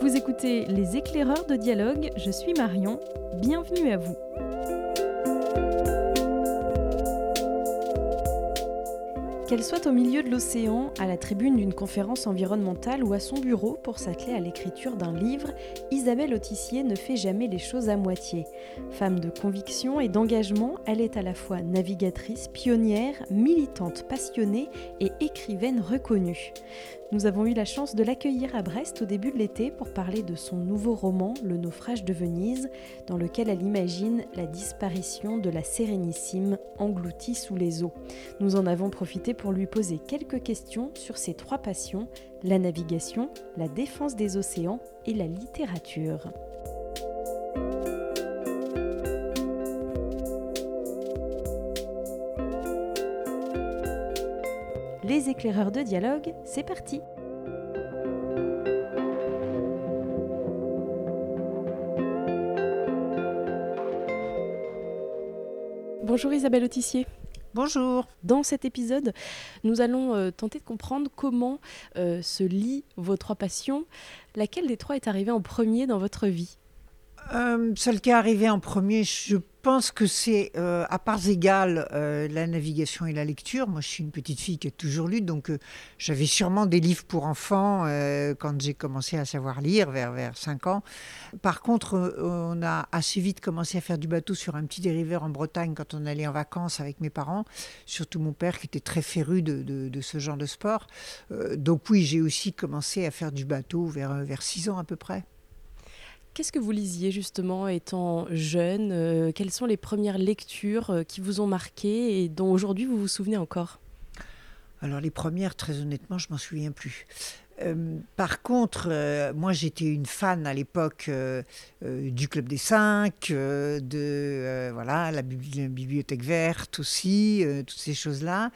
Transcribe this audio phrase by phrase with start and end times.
[0.00, 3.00] Vous écoutez Les éclaireurs de dialogue, je suis Marion,
[3.40, 4.16] bienvenue à vous.
[9.48, 13.38] Qu'elle soit au milieu de l'océan, à la tribune d'une conférence environnementale ou à son
[13.38, 15.52] bureau pour s'atteler à l'écriture d'un livre,
[15.92, 18.44] Isabelle Autissier ne fait jamais les choses à moitié.
[18.90, 25.12] Femme de conviction et d'engagement, elle est à la fois navigatrice, pionnière, militante passionnée et
[25.20, 26.52] écrivaine reconnue.
[27.12, 30.24] Nous avons eu la chance de l'accueillir à Brest au début de l'été pour parler
[30.24, 32.68] de son nouveau roman Le naufrage de Venise,
[33.06, 37.92] dans lequel elle imagine la disparition de la Sérénissime engloutie sous les eaux.
[38.40, 42.08] Nous en avons profité pour lui poser quelques questions sur ses trois passions,
[42.42, 46.32] la navigation, la défense des océans et la littérature.
[55.08, 57.00] Les éclaireurs de dialogue, c'est parti
[66.02, 67.06] Bonjour Isabelle Autissier.
[67.54, 68.08] Bonjour.
[68.24, 69.12] Dans cet épisode,
[69.62, 71.60] nous allons euh, tenter de comprendre comment
[71.96, 73.84] euh, se lient vos trois passions.
[74.34, 76.58] Laquelle des trois est arrivée en premier dans votre vie?
[77.34, 81.88] Euh, Celle qui est arrivée en premier, je pense que c'est euh, à parts égales
[81.92, 83.66] euh, la navigation et la lecture.
[83.66, 85.50] Moi, je suis une petite fille qui a toujours lu, donc
[85.98, 87.84] j'avais sûrement des livres pour enfants
[88.38, 90.82] quand j'ai commencé à savoir lire, vers, vers 5 ans.
[91.42, 95.24] Par contre, on a assez vite commencé à faire du bateau sur un petit dériveur
[95.24, 97.44] en Bretagne quand on allait en vacances avec mes parents,
[97.86, 100.86] surtout mon père qui était très féru de, de, de ce genre de sport.
[101.56, 104.96] donc oui, j'ai aussi commencé à faire du bateau vers, vers 6 ans à peu
[104.96, 105.24] près.
[106.36, 111.22] Qu'est-ce que vous lisiez justement étant jeune euh, Quelles sont les premières lectures euh, qui
[111.22, 113.80] vous ont marqué et dont aujourd'hui vous vous souvenez encore?
[114.82, 117.06] Alors les premières, très honnêtement, je m'en souviens plus.
[117.62, 121.10] Euh, par contre, moi j'étais une fan à l'époque
[121.80, 128.50] du Club des Cinq, de voilà la, bibliothèque verte aussi, toutes ces choses-là.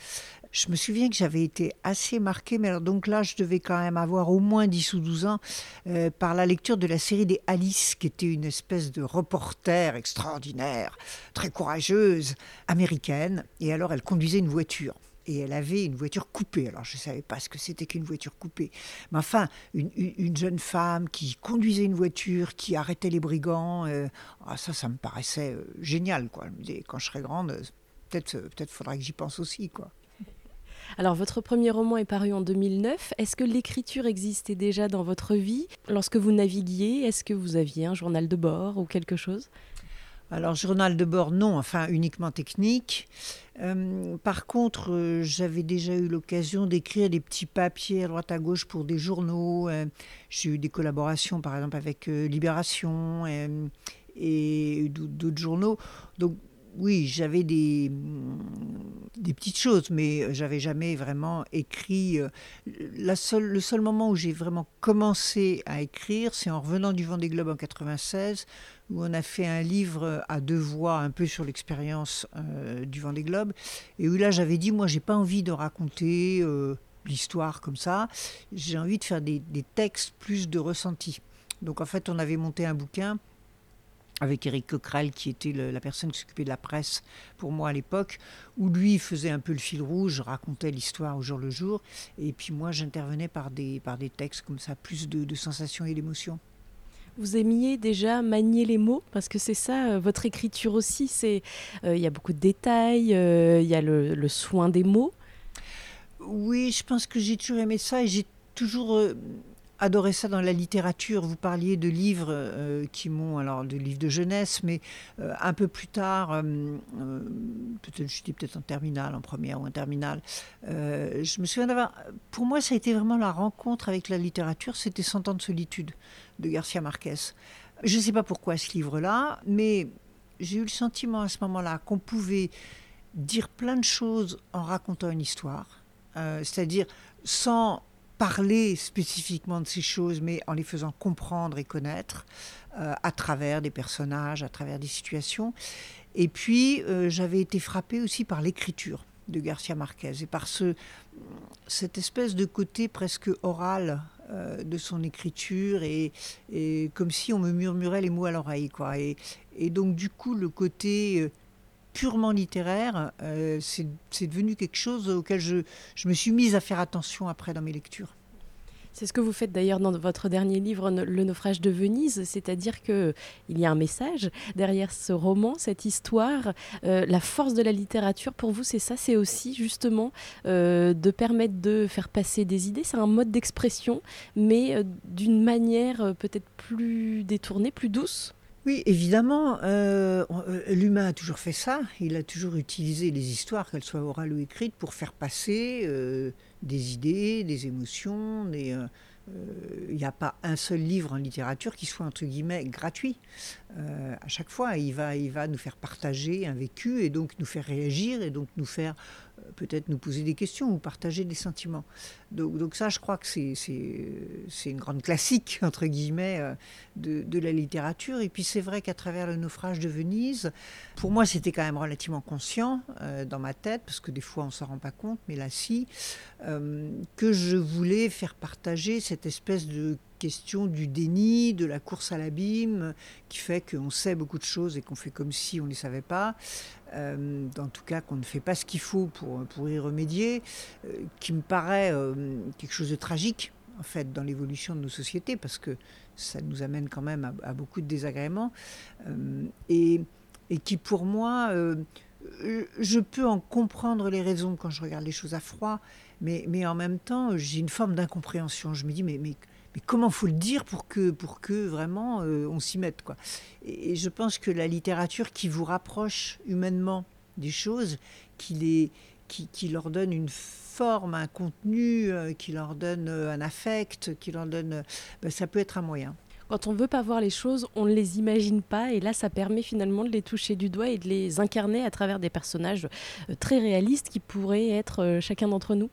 [0.52, 3.78] Je me souviens que j'avais été assez marquée, mais alors donc là, je devais quand
[3.78, 5.38] même avoir au moins 10 ou 12 ans,
[5.86, 9.94] euh, par la lecture de la série des Alice, qui était une espèce de reporter
[9.94, 10.98] extraordinaire,
[11.34, 12.34] très courageuse,
[12.66, 13.44] américaine.
[13.60, 14.94] Et alors, elle conduisait une voiture
[15.26, 16.66] et elle avait une voiture coupée.
[16.66, 18.72] Alors je ne savais pas ce que c'était qu'une voiture coupée.
[19.12, 24.08] Mais enfin, une, une, jeune femme qui conduisait une voiture, qui arrêtait les brigands, euh,
[24.46, 26.28] ah, ça, ça me paraissait euh, génial.
[26.28, 26.46] Quoi.
[26.46, 27.62] Je me disais, quand je serai grande,
[28.08, 29.68] peut-être peut faudra que j'y pense aussi.
[29.68, 29.92] quoi.
[30.98, 33.14] Alors, votre premier roman est paru en 2009.
[33.18, 37.86] Est-ce que l'écriture existait déjà dans votre vie Lorsque vous naviguiez, est-ce que vous aviez
[37.86, 39.50] un journal de bord ou quelque chose?
[40.32, 43.08] Alors, journal de bord, non, enfin uniquement technique.
[43.60, 48.38] Euh, par contre, euh, j'avais déjà eu l'occasion d'écrire des petits papiers à droite à
[48.38, 49.68] gauche pour des journaux.
[49.68, 49.86] Euh,
[50.28, 53.66] J'ai eu des collaborations, par exemple, avec Libération euh,
[54.16, 55.78] et d'autres journaux.
[56.18, 56.36] Donc,
[56.80, 57.92] oui, j'avais des,
[59.18, 62.18] des petites choses, mais j'avais jamais vraiment écrit.
[63.14, 67.28] Seule, le seul moment où j'ai vraiment commencé à écrire, c'est en revenant du Vendée
[67.28, 68.46] Globe en 96,
[68.88, 73.00] où on a fait un livre à deux voix, un peu sur l'expérience euh, du
[73.00, 73.52] Vendée Globe,
[73.98, 78.08] et où là j'avais dit, moi j'ai pas envie de raconter euh, l'histoire comme ça,
[78.52, 81.20] j'ai envie de faire des, des textes plus de ressenti.
[81.60, 83.18] Donc en fait, on avait monté un bouquin
[84.20, 87.02] avec Eric Coquerel, qui était le, la personne qui s'occupait de la presse
[87.38, 88.18] pour moi à l'époque,
[88.58, 91.82] où lui faisait un peu le fil rouge, racontait l'histoire au jour le jour,
[92.18, 95.84] et puis moi j'intervenais par des, par des textes comme ça, plus de, de sensations
[95.84, 96.38] et d'émotions.
[97.18, 99.02] Vous aimiez déjà manier les mots?
[99.10, 101.08] Parce que c'est ça euh, votre écriture aussi.
[101.08, 101.42] C'est
[101.82, 104.84] il euh, y a beaucoup de détails, il euh, y a le, le, soin des
[104.84, 105.12] mots.
[106.20, 109.00] Oui, je pense que j'ai toujours aimé ça et j'ai toujours
[109.80, 111.22] adoré ça dans la littérature.
[111.22, 114.80] Vous parliez de livres euh, qui m'ont, alors de livres de jeunesse, mais
[115.18, 116.42] euh, un peu plus tard, euh,
[117.82, 120.20] peut-être j'étais peut-être en terminale, en première ou en terminale,
[120.62, 121.94] je me souviens d'avoir,
[122.30, 124.76] pour moi, ça a été vraiment la rencontre avec la littérature.
[124.76, 125.92] C'était Cent ans de solitude
[126.38, 127.14] de Garcia Marquez.
[127.82, 129.88] Je ne sais pas pourquoi ce livre-là, mais
[130.38, 132.50] j'ai eu le sentiment à ce moment-là qu'on pouvait
[133.14, 135.82] dire plein de choses en racontant une histoire,
[136.14, 136.86] c'est-à-dire
[137.24, 137.82] sans
[138.20, 142.26] parler spécifiquement de ces choses, mais en les faisant comprendre et connaître
[142.78, 145.54] euh, à travers des personnages, à travers des situations.
[146.14, 150.74] Et puis, euh, j'avais été frappée aussi par l'écriture de Garcia Marquez et par ce,
[151.66, 156.12] cette espèce de côté presque oral euh, de son écriture et,
[156.92, 158.68] comme si on me murmurait les mots à l'oreille.
[158.68, 158.98] Quoi.
[158.98, 159.16] Et,
[159.70, 161.30] donc, du coup, le côté
[161.92, 165.62] purement littéraire, euh, c'est devenu quelque chose auquel je,
[166.04, 168.14] me suis mise à faire attention après dans mes lectures.
[168.92, 172.82] C'est ce que vous faites d'ailleurs dans votre dernier livre, Le naufrage de Venise, c'est-à-dire
[172.82, 173.14] que
[173.48, 176.52] il y a un message derrière ce roman, cette histoire.
[176.82, 180.10] Euh, la force de la littérature, pour vous, c'est ça, c'est aussi justement
[180.44, 182.82] euh, de permettre de faire passer des idées.
[182.82, 184.02] C'est un mode d'expression,
[184.34, 188.34] mais d'une manière peut-être plus détournée, plus douce?
[188.66, 189.58] Oui, évidemment,
[190.68, 191.80] l'humain a toujours fait ça.
[191.98, 195.88] Il a toujours utilisé les histoires, qu'elles soient orales ou écrites, pour faire passer
[196.62, 198.44] des idées, des émotions,
[199.88, 203.18] il n'y a pas un seul livre en littérature qui soit entre guillemets gratuit.
[203.76, 207.32] Euh, à chaque fois, il va, il va nous faire partager un vécu et donc
[207.38, 211.24] nous faire réagir et donc nous faire euh, peut-être nous poser des questions ou partager
[211.24, 211.84] des sentiments.
[212.30, 213.54] Donc, ça, je crois que c'est,
[214.66, 216.54] une grande classique, entre guillemets, euh,
[216.96, 218.20] de, la littérature.
[218.20, 220.52] Et puis c'est vrai qu'à travers le naufrage de Venise,
[220.96, 222.82] pour moi, c'était quand même relativement conscient
[223.26, 225.48] dans ma tête, parce que des fois, on ne s'en rend pas compte, mais là,
[225.48, 225.86] si,
[227.16, 232.18] que je voulais faire partager cette espèce de question du déni, de la course à
[232.18, 232.94] l'abîme,
[233.28, 235.74] qui fait qu'on sait beaucoup de choses et qu'on fait comme si on ne les
[235.74, 236.36] savait pas.
[236.92, 240.42] Euh, tout cas, qu'on ne fait pas ce qu'il faut pour, pour y remédier,
[240.84, 242.14] euh, qui me paraît euh,
[242.58, 245.76] quelque chose de tragique, en fait, dans l'évolution de nos sociétés, parce que
[246.16, 248.52] ça nous amène quand même à, beaucoup de désagréments.
[249.68, 250.02] et,
[250.50, 251.54] et qui, pour moi,
[252.42, 255.80] je peux en comprendre les raisons quand je regarde les choses à froid,
[256.20, 258.74] mais, mais en même temps, j'ai une forme d'incompréhension.
[258.74, 259.34] Je me dis, mais, mais
[259.74, 263.16] mais comment faut le dire pour que, pour que vraiment euh, on s'y mette quoi?
[263.64, 267.04] Et, je pense que la littérature qui vous rapproche humainement
[267.36, 267.98] des choses,
[268.36, 268.90] qui, les,
[269.28, 274.32] qui, leur donne une forme, un contenu, euh, qui leur donne euh, un affect, qui
[274.32, 274.82] leur donne,
[275.22, 276.16] ben, ça peut être un moyen.
[276.48, 279.30] Quand on veut pas voir les choses, on ne les imagine pas, et là, ça
[279.30, 282.88] permet finalement de les toucher du doigt et de les incarner à travers des personnages
[283.38, 285.90] très réalistes qui pourraient être chacun d'entre nous.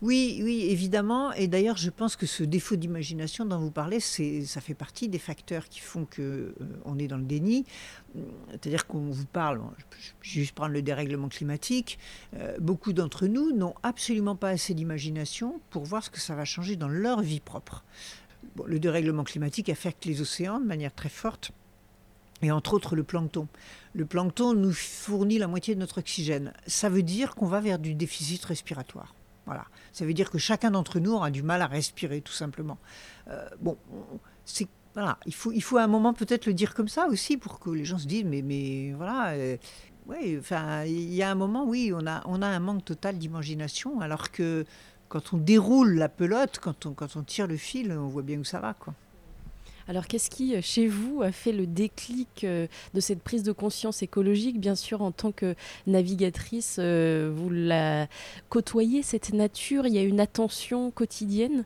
[0.00, 1.32] Oui, oui, évidemment.
[1.32, 5.08] Et d'ailleurs, je pense que ce défaut d'imagination dont vous parlez, c'est, ça fait partie
[5.08, 6.54] des facteurs qui font que euh,
[6.84, 7.64] on est dans le déni.
[8.50, 9.60] C'est-à-dire qu'on vous parle,
[10.00, 11.98] je vais juste prendre le dérèglement climatique.
[12.36, 16.44] Euh, beaucoup d'entre nous n'ont absolument pas assez d'imagination pour voir ce que ça va
[16.44, 17.84] changer dans leur vie propre.
[18.64, 21.50] le dérèglement climatique affecte les océans de manière très forte
[22.42, 23.48] et entre autres le plancton.
[23.94, 26.52] Le plancton nous fournit la moitié de notre oxygène.
[26.66, 29.14] Ça veut dire qu'on va vers du déficit respiratoire.
[29.92, 32.78] Ça veut dire que chacun d'entre nous aura du mal à respirer, tout simplement.
[33.28, 33.76] Euh, bon,
[34.44, 37.36] c'est voilà, il faut, il faut à un moment peut-être le dire comme ça aussi
[37.36, 39.30] pour que les gens se disent mais, mais voilà.
[39.30, 39.56] Euh,
[40.38, 44.00] enfin, il y a un moment, oui, on a, on a un manque total d'imagination,
[44.00, 44.64] alors que
[45.08, 48.38] quand on déroule la pelote, quand on, quand on tire le fil, on voit bien
[48.38, 48.94] où ça va, quoi.
[49.88, 53.52] Alors qu'est-ce qui, euh, chez vous, a fait le déclic euh, de cette prise de
[53.52, 54.60] conscience écologique?
[54.60, 55.54] Bien sûr, en tant que
[55.86, 58.06] navigatrice, euh, vous la
[58.50, 61.64] côtoyez, cette nature, il y a une attention quotidienne?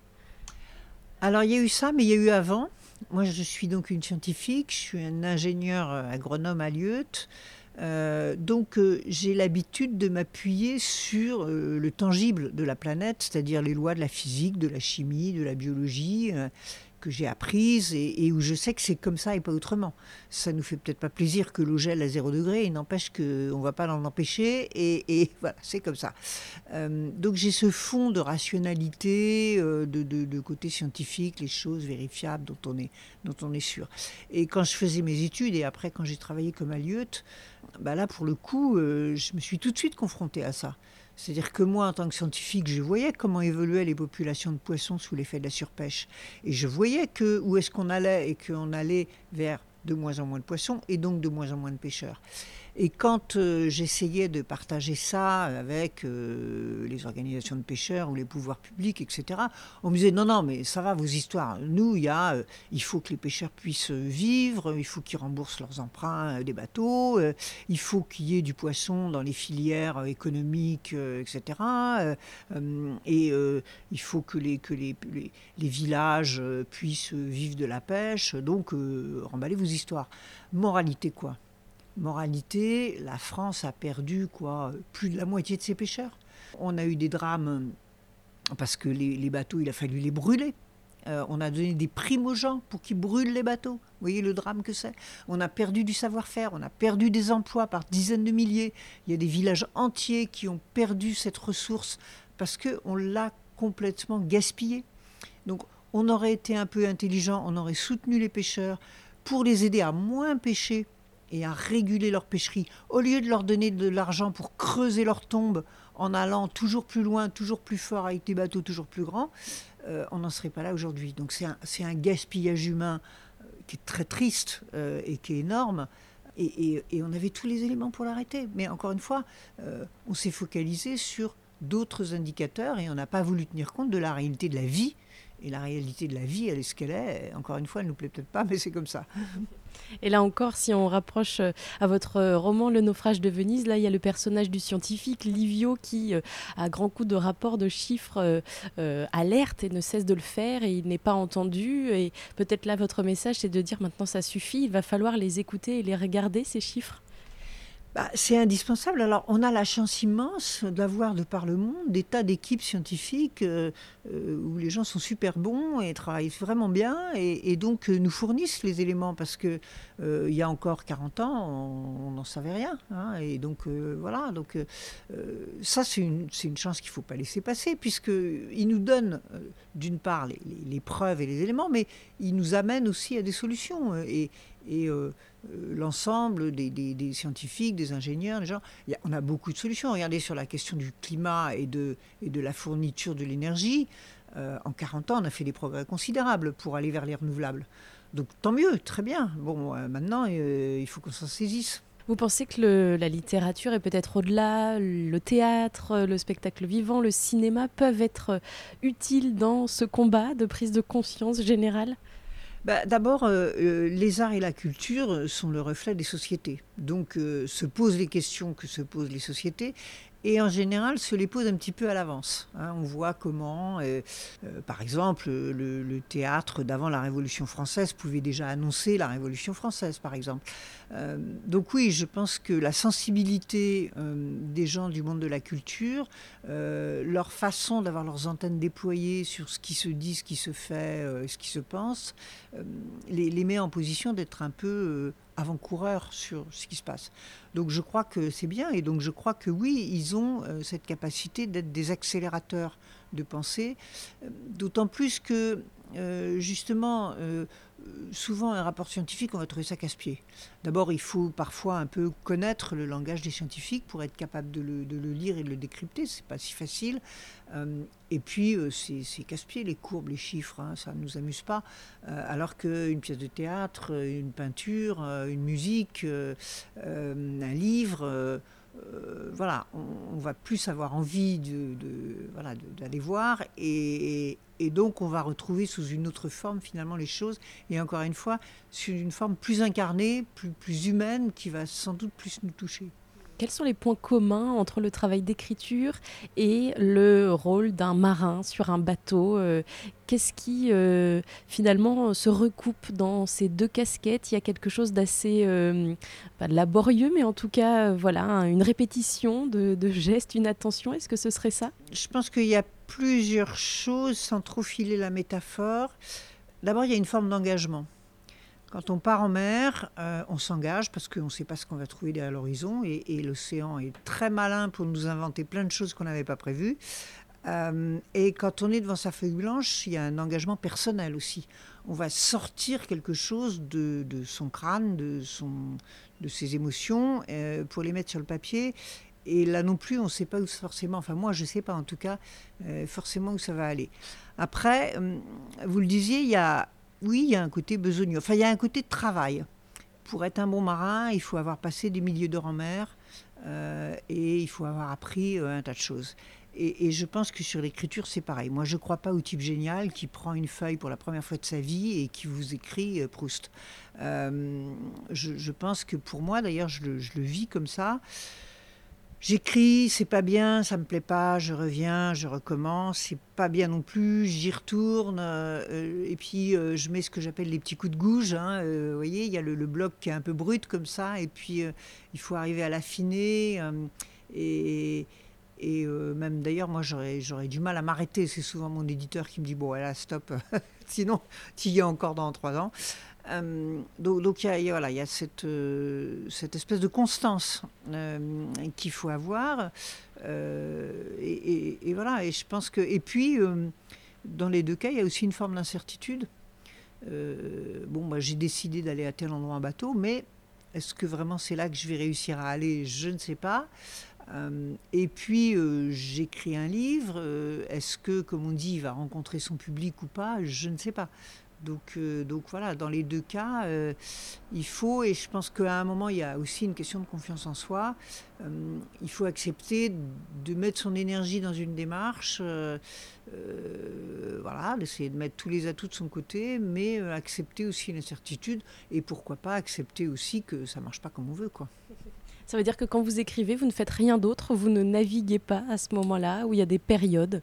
[1.21, 2.69] Alors il y a eu ça, mais il y a eu avant.
[3.11, 7.27] Moi, je suis donc une scientifique, je suis un ingénieur agronome à Lieut.
[8.39, 14.01] donc j'ai l'habitude de m'appuyer sur le tangible de la planète, c'est-à-dire les lois de
[14.01, 16.33] la physique, de la chimie, de la biologie,
[17.03, 19.93] que j'ai apprises et, où je sais que c'est comme ça et pas autrement.
[20.31, 23.23] Ça nous fait peut-être pas plaisir que l'eau gèle à zéro degré, il n'empêche qu'on
[23.23, 26.15] ne va pas l'en empêcher et, voilà, c'est comme ça.
[26.73, 32.59] Euh, donc j'ai ce fond de rationalité, euh, de, côté scientifique, les choses vérifiables dont
[32.67, 32.91] on est,
[33.25, 33.89] dont sûr.
[34.31, 37.25] Et quand je faisais mes études et après quand j'ai travaillé comme alieute,
[37.81, 40.77] bah là pour le coup, euh, je me suis tout de suite confrontée à ça.
[41.17, 44.99] C'est-à-dire que moi, en tant que scientifique, je voyais comment évoluaient les populations de poissons
[44.99, 46.09] sous l'effet de la surpêche.
[46.45, 50.27] Et je voyais que où est-ce qu'on allait et qu'on allait vers de moins en
[50.27, 52.21] moins de poissons et donc de moins en moins de pêcheurs.
[52.75, 58.25] Et quand euh, j'essayais de partager ça avec euh, les organisations de pêcheurs ou les
[58.25, 59.41] pouvoirs publics, etc.,
[59.83, 61.59] on me disait non, non, mais ça va vos histoires.
[61.59, 65.19] Nous, il y a, euh, il faut que les pêcheurs puissent vivre, il faut qu'ils
[65.19, 67.21] remboursent leurs emprunts des bateaux,
[67.69, 71.59] il faut qu'il y ait du poisson dans les filières économiques, etc.
[73.07, 73.33] et
[73.91, 74.97] il faut que les, que les,
[75.59, 78.35] les, villages puissent vivre de la pêche.
[78.35, 80.09] Donc, remballez vos histoires.
[80.53, 81.37] Moralité quoi
[81.97, 86.19] Moralité, la France a perdu quoi plus de la moitié de ses pêcheurs.
[86.59, 87.73] On a eu des drames
[88.57, 90.55] parce que les, bateaux, il a fallu les brûler.
[91.09, 93.75] Euh, on a donné des primes aux gens pour qu'ils brûlent les bateaux.
[93.75, 94.93] Vous voyez le drame que c'est?
[95.29, 98.73] On a perdu du savoir-faire, on a perdu des emplois par dizaines de milliers.
[99.07, 101.99] Il y a des villages entiers qui ont perdu cette ressource
[102.39, 104.85] parce qu'on l'a complètement gaspillée.
[105.47, 108.79] Donc on aurait été un peu intelligent, on aurait soutenu les pêcheurs
[109.25, 110.87] pour les aider à moins pêcher
[111.33, 115.27] et à réguler leur pêcherie, au lieu de leur donner de l'argent pour creuser leur
[115.27, 119.31] tombe en allant toujours plus loin, toujours plus fort avec des bateaux toujours plus grands,
[119.87, 121.13] euh, on n'en serait pas là aujourd'hui.
[121.13, 123.01] Donc c'est un, gaspillage humain
[123.41, 125.89] euh, qui est très triste euh, et qui est énorme.
[126.39, 128.49] Et, on avait tous les éléments pour l'arrêter.
[128.55, 129.25] Mais encore une fois,
[130.07, 134.15] on s'est focalisé sur d'autres indicateurs et on n'a pas voulu tenir compte de la
[134.15, 134.97] réalité de la vie.
[135.43, 137.35] Et la réalité de la vie, elle est ce qu'elle est.
[137.35, 139.05] Encore une fois, elle ne nous plaît peut-être pas, mais c'est comme ça.
[140.03, 143.67] Et là encore, si on rapproche euh, à votre euh, roman Le naufrage de Venise,
[143.67, 146.21] là il y a le personnage du scientifique Livio qui, euh,
[146.57, 148.43] à grand coup de rapports, de chiffres,
[149.13, 151.91] alerte et ne cesse de le faire et il n'est pas entendu.
[151.91, 155.41] Et peut-être là votre message c'est de dire maintenant ça suffit, il va falloir les
[155.41, 157.02] écouter et les regarder ces chiffres.
[157.95, 159.03] Bah, c'est indispensable.
[159.03, 163.43] Alors, on a la chance immense d'avoir de par le monde des tas d'équipes scientifiques
[163.43, 163.71] euh,
[164.11, 168.11] euh, où les gens sont super bons et travaillent vraiment bien et, donc euh, nous
[168.11, 169.61] fournissent les éléments parce que
[170.03, 172.77] il y a encore 40 ans, on n'en savait rien.
[172.91, 173.19] Hein.
[173.21, 174.33] et donc, voilà.
[174.33, 174.59] Donc,
[175.61, 179.21] ça, c'est une, chance qu'il ne faut pas laisser passer puisqu'ils nous donnent,
[179.77, 181.87] d'une part, les, les, preuves et les éléments, mais
[182.19, 183.95] ils nous amènent aussi à des solutions.
[183.95, 184.31] Et,
[184.69, 185.13] et euh,
[185.51, 188.61] euh, l'ensemble des, scientifiques, des ingénieurs, des gens,
[189.05, 189.93] on a beaucoup de solutions.
[189.93, 193.89] Regardez sur la question du climat et de, et la fourniture de l'énergie.
[194.37, 197.67] Euh, en 40 ans, on a fait des progrès considérables pour aller vers les renouvelables.
[198.15, 199.31] Donc tant mieux, très bien.
[199.39, 201.83] Bon, maintenant, il faut qu'on s'en saisisse.
[202.09, 207.69] Vous pensez que la littérature est peut-être au-delà, le théâtre, le spectacle vivant, le cinéma
[207.69, 208.41] peuvent être
[208.83, 211.97] utiles dans ce combat de prise de conscience générale?
[212.65, 216.61] Bah, D'abord, euh, euh, les arts et la culture sont le reflet des sociétés.
[216.79, 219.75] Donc euh, se posent les questions que se posent les sociétés
[220.25, 222.49] et en général se les pose un petit peu à l'avance.
[222.57, 222.75] Hein.
[222.77, 224.01] on voit comment, euh,
[224.45, 229.99] euh, par exemple, le, théâtre d'avant la Révolution française pouvait déjà annoncer la Révolution française,
[229.99, 230.51] par exemple.
[230.93, 236.09] Euh, donc oui, je pense que la sensibilité des gens du monde de la culture,
[236.49, 241.05] leur façon d'avoir leurs antennes déployées sur ce qui se dit, ce qui se fait,
[241.27, 242.15] ce qui se pense,
[243.09, 247.11] les, les met en position d'être un peu avant-coureurs sur ce qui se passe.
[247.55, 250.63] Donc je crois que c'est bien et donc je crois que oui, ils ont euh,
[250.63, 252.79] cette capacité d'être des accélérateurs
[253.13, 253.77] de pensée,
[254.23, 255.63] euh, d'autant plus que
[255.97, 257.15] euh, justement,
[258.13, 260.23] souvent un rapport scientifique, on va trouver ça casse-pied.
[260.65, 264.61] D'abord, il faut parfois un peu connaître le langage des scientifiques pour être capable de
[264.61, 266.07] le, lire et de le décrypter.
[266.07, 267.01] C'est pas si facile.
[268.11, 271.63] et puis, c'est casse-pied, les courbes, les chiffres, hein, ça ne nous amuse pas.
[272.07, 276.07] alors qu'une pièce de théâtre, une peinture, une musique,
[276.77, 278.41] un livre
[278.79, 281.77] euh, voilà, on, va plus avoir envie de,
[282.33, 284.39] voilà, d'aller voir et,
[284.71, 288.39] donc on va retrouver sous une autre forme finalement les choses et encore une fois
[288.71, 292.91] sous une forme plus incarnée, plus, plus humaine qui va sans doute plus nous toucher.
[293.43, 295.95] Quels sont les points communs entre le travail d'écriture
[296.37, 299.65] et le rôle d'un marin sur un bateau euh,
[300.07, 304.31] Qu'est-ce qui euh, finalement se recoupe dans ces deux casquettes?
[304.31, 305.93] Il y a quelque chose d'assez euh,
[306.39, 310.93] pas laborieux, mais en tout cas, voilà, une répétition de, de gestes, une attention.
[310.93, 311.73] Est-ce que ce serait ça?
[311.91, 315.89] Je pense qu'il y a plusieurs choses, sans trop filer la métaphore.
[316.63, 317.87] D'abord, il y a une forme d'engagement.
[318.73, 321.77] Quand on part en mer, euh, on s'engage parce qu'on ne sait pas ce qu'on
[321.77, 325.93] va trouver derrière l'horizon et, l'océan est très malin pour nous inventer plein de choses
[325.93, 326.79] qu'on n'avait pas prévues.
[327.47, 331.15] Euh, et quand on est devant sa feuille blanche, il y a un engagement personnel
[331.15, 331.49] aussi.
[331.87, 335.51] On va sortir quelque chose de, son crâne, de, son,
[336.23, 338.75] de ses émotions, euh, pour les mettre sur le papier.
[339.27, 341.75] Et là non plus, on ne sait pas forcément, enfin moi je ne sais pas
[341.75, 342.19] en tout cas,
[342.87, 343.91] forcément où ça va aller.
[344.39, 344.97] Après,
[345.67, 346.71] vous le disiez, il y a
[347.03, 348.19] oui, il y a un côté besogneux.
[348.19, 349.45] Enfin, il y a un côté de travail.
[350.05, 352.97] Pour être un bon marin, il faut avoir passé des milliers d'heures en mer
[353.45, 356.17] euh, et il faut avoir appris euh, un tas de choses.
[356.55, 358.51] Et, je pense que sur l'écriture, c'est pareil.
[358.51, 361.25] Moi, je ne crois pas au type génial qui prend une feuille pour la première
[361.25, 363.51] fois de sa vie et qui vous écrit euh, Proust.
[363.99, 368.01] Je, pense que pour moi, d'ailleurs, je, je, le vis comme ça.
[369.23, 373.69] J'écris, c'est pas bien, ça me plaît pas, je reviens, je recommence, c'est pas bien
[373.69, 377.77] non plus, j'y retourne, euh, et puis euh, je mets ce que j'appelle les petits
[377.77, 378.35] coups de gouge.
[378.35, 380.87] Hein, euh, vous voyez, il y a le, bloc qui est un peu brut comme
[380.87, 381.63] ça, et puis
[382.15, 383.63] il faut arriver à l'affiner.
[384.35, 385.07] et,
[385.87, 388.27] même d'ailleurs, moi j'aurais du mal à m'arrêter.
[388.27, 390.33] C'est souvent mon éditeur qui me dit Bon, voilà, stop,
[390.89, 391.21] sinon
[391.55, 392.73] tu y es encore dans trois ans.
[393.29, 397.63] Euh, donc, il y a, voilà, il y a cette, euh, cette espèce de constance
[397.93, 399.71] euh, qu'il faut avoir.
[400.25, 402.81] Et, voilà, et je pense que.
[402.81, 403.39] Et puis,
[404.25, 406.29] dans les deux cas, il y a aussi une forme d'incertitude.
[407.05, 410.25] bon, moi, j'ai décidé d'aller à tel endroit en bateau, mais
[410.75, 412.87] Est-ce que vraiment c'est là que je vais réussir à aller?
[412.87, 413.69] Je ne sais pas.
[414.93, 415.57] Et puis,
[415.91, 417.21] j'écris un livre.
[417.69, 420.39] Est-ce que, comme on dit, il va rencontrer son public ou pas?
[420.45, 421.09] Je ne sais pas.
[421.63, 423.67] Donc, donc voilà, dans les deux cas,
[424.53, 427.07] il faut, et je pense qu'à un moment, il y a aussi une question de
[427.07, 427.95] confiance en soi.
[429.01, 429.93] il faut accepter
[430.45, 432.43] de mettre son énergie dans une démarche,
[434.43, 439.01] voilà, d'essayer de mettre tous les atouts de son côté, mais accepter aussi l'incertitude, et
[439.01, 441.69] pourquoi pas accepter aussi que ça marche pas comme on veut, quoi.
[442.45, 445.39] Ça veut dire que quand vous écrivez, vous ne faites rien d'autre, vous ne naviguez
[445.39, 447.41] pas à ce moment-là, où il y a des périodes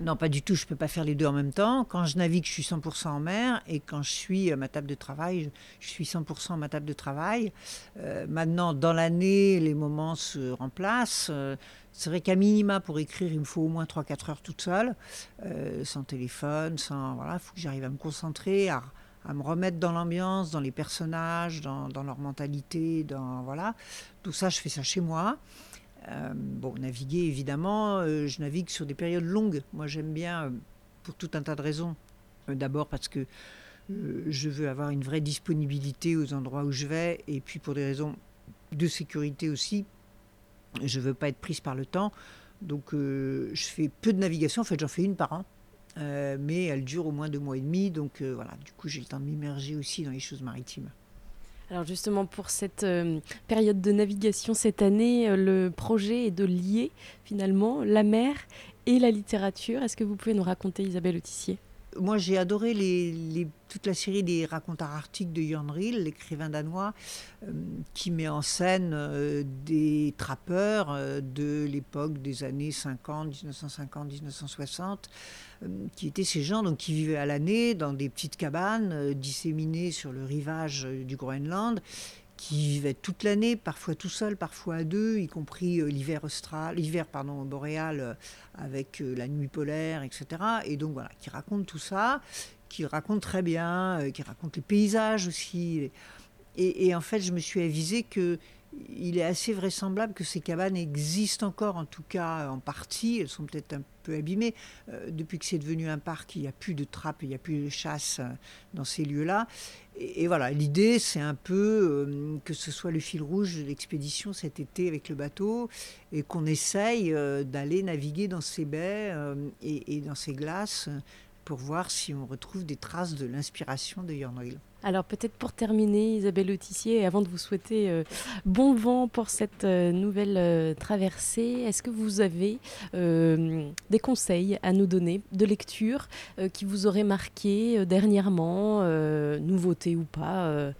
[0.00, 0.54] non, pas du tout.
[0.54, 1.84] Je ne peux pas faire les deux en même temps.
[1.84, 3.60] Quand je navigue, je suis 100% en mer.
[3.66, 5.50] Et quand je suis à ma table de travail,
[5.80, 7.52] je suis 100% à ma table de travail.
[7.98, 11.28] Euh, maintenant, dans l'année, les moments se remplacent.
[11.30, 11.56] Euh,
[11.92, 14.94] c'est vrai qu'à minima, pour écrire, il me faut au moins 3-4 heures toute seule,
[15.44, 17.14] euh, sans téléphone, sans...
[17.16, 18.84] Voilà, il faut que j'arrive à me concentrer, à,
[19.24, 23.74] à me remettre dans l'ambiance, dans les personnages, dans, leur mentalité, dans voilà.
[24.22, 25.38] Tout ça, je fais ça chez moi.
[26.10, 29.62] Euh, bon, naviguer évidemment, euh, je navigue sur des périodes longues.
[29.72, 30.50] Moi, j'aime bien euh,
[31.02, 31.96] pour tout un tas de raisons.
[32.48, 33.26] D'abord parce que
[33.90, 37.84] je veux avoir une vraie disponibilité aux endroits où je vais, et puis pour des
[37.84, 38.16] raisons
[38.72, 39.84] de sécurité aussi.
[40.82, 42.10] Je veux pas être prise par le temps,
[42.62, 44.62] donc je fais peu de navigation.
[44.62, 45.44] En fait, j'en fais une par an.
[45.96, 49.06] Mais elle dure au moins deux mois et demi, donc voilà, du coup j'ai le
[49.06, 50.90] temps de m'immerger aussi dans les choses maritimes.
[51.70, 56.90] Alors justement, pour cette euh, période de navigation cette année, le projet est de lier
[57.24, 58.34] finalement la mer
[58.86, 59.82] et la littérature.
[59.82, 61.58] Est-ce que vous pouvez nous raconter, Isabelle Autissier?
[61.96, 66.92] Moi, j'ai adoré les, toute la série des racontars arctiques de Jan Ril, l'écrivain danois,
[67.42, 67.52] euh,
[67.94, 75.10] qui met en scène euh, des trappeurs euh, de l'époque des années 50, 1950, 1960,
[75.96, 80.12] qui étaient ces gens donc, qui vivaient à l'année dans des petites cabanes disséminées sur
[80.12, 81.80] le rivage du Groenland
[82.38, 86.76] qui vivaient toute l'année, parfois tout seul, parfois à deux, y compris euh, l'hiver austral,
[86.76, 88.14] l'hiver pardon boréal euh,
[88.54, 90.26] avec euh, la nuit polaire, etc.
[90.64, 92.22] Et donc voilà, qui raconte tout ça,
[92.68, 95.90] qui raconte très bien, qui raconte les paysages aussi.
[96.56, 98.38] Et, et, en fait, je me suis avisé que
[98.88, 103.20] il est assez vraisemblable que ces cabanes existent encore, en tout cas en partie.
[103.20, 104.54] Elles sont peut-être un peu abîmées.
[104.88, 107.34] Euh, depuis que c'est devenu un parc, il n'y a plus de trappes, il n'y
[107.34, 108.28] a plus de chasse euh,
[108.74, 109.46] dans ces lieux-là.
[110.00, 111.54] Et, voilà, l'idée, c'est un peu
[112.08, 115.68] euh, que ce soit le fil rouge de l'expédition cet été avec le bateau
[116.12, 117.12] et qu'on essaye
[117.44, 119.12] d'aller naviguer dans ces baies
[119.60, 120.88] et, dans ces glaces
[121.48, 124.58] pour voir si on retrouve des traces de l'inspiration de Jornrill.
[124.82, 128.04] Alors peut-être pour terminer, Isabelle Autissier, avant de vous souhaiter euh,
[128.44, 132.58] bon vent pour cette euh, nouvelle euh, traversée, est-ce que vous avez
[132.92, 136.08] des conseils à nous donner de lecture
[136.52, 138.82] qui vous auraient marqué dernièrement,
[139.38, 140.72] nouveauté ou pas,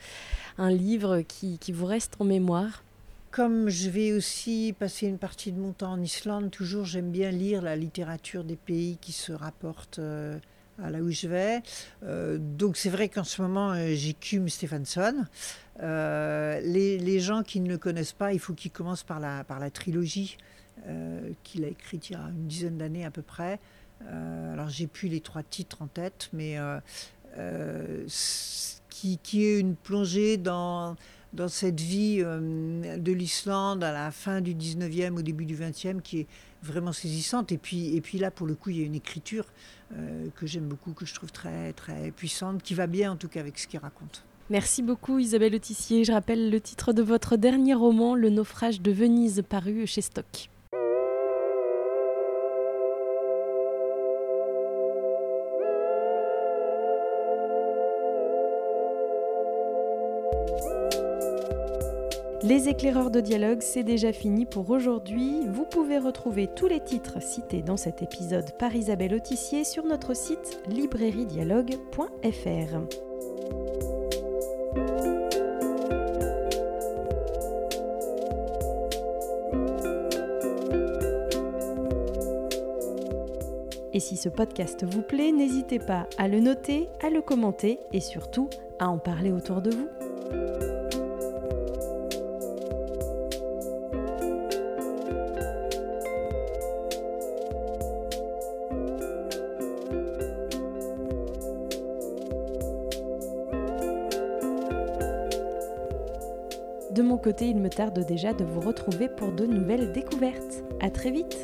[0.58, 2.82] un livre qui, qui vous reste en mémoire?
[3.30, 7.30] Comme je vais aussi passer une partie de mon temps en Islande, toujours j'aime bien
[7.30, 10.00] lire la littérature des pays qui se rapportent
[10.82, 11.62] à là où je vais.
[12.04, 15.24] Euh, donc c'est vrai qu'en ce moment, euh, j'écume Stephenson.
[15.82, 19.44] Euh, les, les, gens qui ne le connaissent pas, il faut qu'ils commencent par la,
[19.44, 20.36] par la trilogie
[21.42, 23.58] qu'il a écrite il y a une dizaine d'années à peu près.
[24.08, 26.56] alors j'ai plus les trois titres en tête, mais
[28.88, 30.94] qui, qui, est une plongée dans,
[31.32, 36.20] dans cette vie de l'Islande à la fin du 19e, au début du 20e, qui
[36.20, 36.26] est
[36.62, 37.52] vraiment saisissante.
[37.52, 39.46] Et puis, et puis là, pour le coup, il y a une écriture
[39.96, 43.28] euh, que j'aime beaucoup, que je trouve très, très puissante, qui va bien en tout
[43.28, 44.24] cas avec ce qu'il raconte.
[44.50, 46.04] Merci beaucoup Isabelle Autissier.
[46.04, 50.48] Je rappelle le titre de votre dernier roman, Le naufrage de Venise, paru chez Stock.
[62.48, 65.42] Les éclaireurs de dialogue, c'est déjà fini pour aujourd'hui.
[65.48, 70.16] Vous pouvez retrouver tous les titres cités dans cet épisode par Isabelle Autissier sur notre
[70.16, 72.78] site librairiedialogue.fr.
[83.92, 88.00] Et si ce podcast vous plaît, n'hésitez pas à le noter, à le commenter et
[88.00, 89.88] surtout à en parler autour de vous.
[106.98, 110.64] De mon côté, il me tarde déjà de vous retrouver pour de nouvelles découvertes.
[110.80, 111.37] À très vite